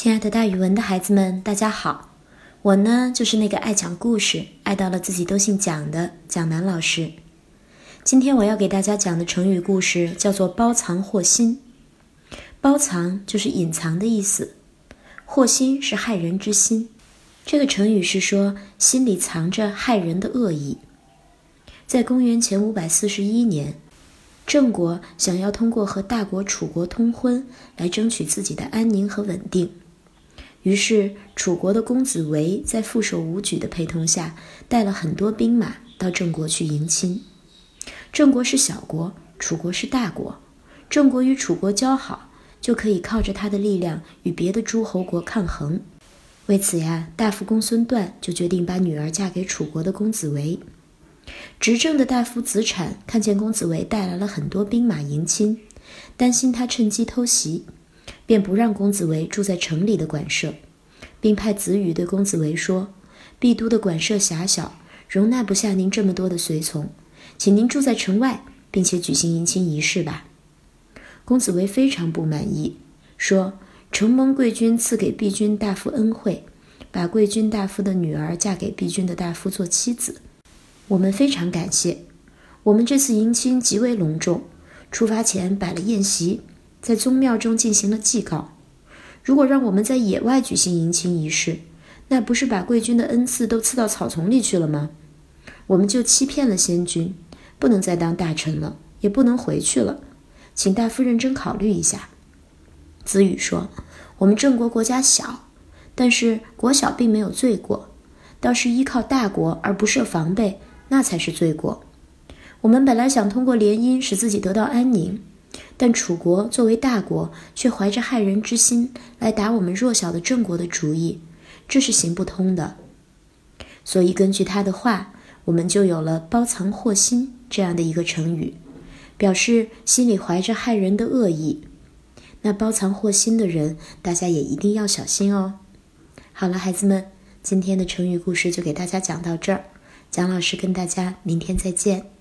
[0.00, 2.10] 亲爱的，大语文的孩子们，大家好！
[2.62, 7.10] 我呢，就是那个爱讲故事、爱到了自己都姓蒋的蒋楠老师。
[8.04, 11.60] 今天我要给大家讲的成语故事叫做“包藏祸心”。
[12.62, 14.54] 包藏就是隐藏的意思，
[15.24, 16.90] 祸心是害人之心。
[17.44, 20.78] 这个成语是说心里藏着害人的恶意。
[21.88, 23.74] 在公元前五百四十一年，
[24.46, 27.44] 郑国想要通过和大国楚国通婚
[27.76, 29.68] 来争取自己的安宁和稳定。
[30.62, 34.36] 于是，楚国的公子围在副手武举的陪同下，
[34.68, 37.22] 带了很多兵马到郑国去迎亲。
[38.12, 40.40] 郑国是小国，楚国是大国。
[40.90, 42.30] 郑国与楚国交好，
[42.60, 45.80] 就可以靠着他的力量与别的诸侯国抗衡。
[46.46, 50.58] 为此呀，大夫公孙段就决定把女儿嫁给楚国的公子围。
[51.60, 55.60] 执政的大夫子产看见公子围带来了很多兵马迎亲，
[56.16, 57.66] 担心他趁机偷袭。
[58.28, 60.52] 便不让公子围住在城里的馆舍，
[61.18, 62.92] 并派子羽对公子围说
[63.40, 66.90] ：“帝都的馆舍狭小，容纳不下您这么多的随从，
[67.38, 70.26] 请您住在城外，并且举行迎亲仪式吧。”
[71.24, 72.76] 公子围非常不满意，
[73.16, 73.54] 说
[73.90, 76.44] ：“承蒙贵君赐给帝君大夫恩惠，
[76.90, 80.20] 把贵君大夫的女儿嫁给帝君的大夫做妻子，
[80.88, 82.04] 我们非常感谢。
[82.64, 84.42] 我们这次迎亲极为隆重，
[84.90, 86.42] 出发前摆了宴席。”
[86.80, 88.52] 在宗庙中进行了祭告。
[89.22, 91.58] 如果让我们在野外举行迎亲仪式，
[92.08, 94.90] 那不是把贵君的恩赐都赐到草丛里去了吗？
[95.66, 97.14] 我们就欺骗了先君，
[97.58, 100.00] 不能再当大臣了，也不能回去了。
[100.54, 102.08] 请大夫认真考虑一下。
[103.04, 103.68] 子羽说
[104.18, 105.44] ：“我们郑国国家小，
[105.94, 107.90] 但是国小并没有罪过，
[108.40, 111.84] 倒是依靠大国而不设防备，那才是罪过。
[112.62, 115.22] 我们本来想通过联姻使自己得到安宁。”
[115.78, 121.20] 但楚国作为大国，却怀着害人之心来打我们弱小的郑国的主意，
[121.66, 122.76] 这是行不通的。
[123.84, 125.14] 所以根据他的话，
[125.46, 128.54] 我们就有了“包藏祸心”这样的一个成语，
[129.16, 131.62] 表示心里怀着害人的恶意。
[132.42, 135.60] 那包藏祸心的人，大家也一定要小心哦。
[136.32, 137.06] 好了，孩子们，
[137.42, 139.64] 今天的成语故事就给大家讲到这儿，
[140.10, 142.17] 蒋老师跟大家明天再见。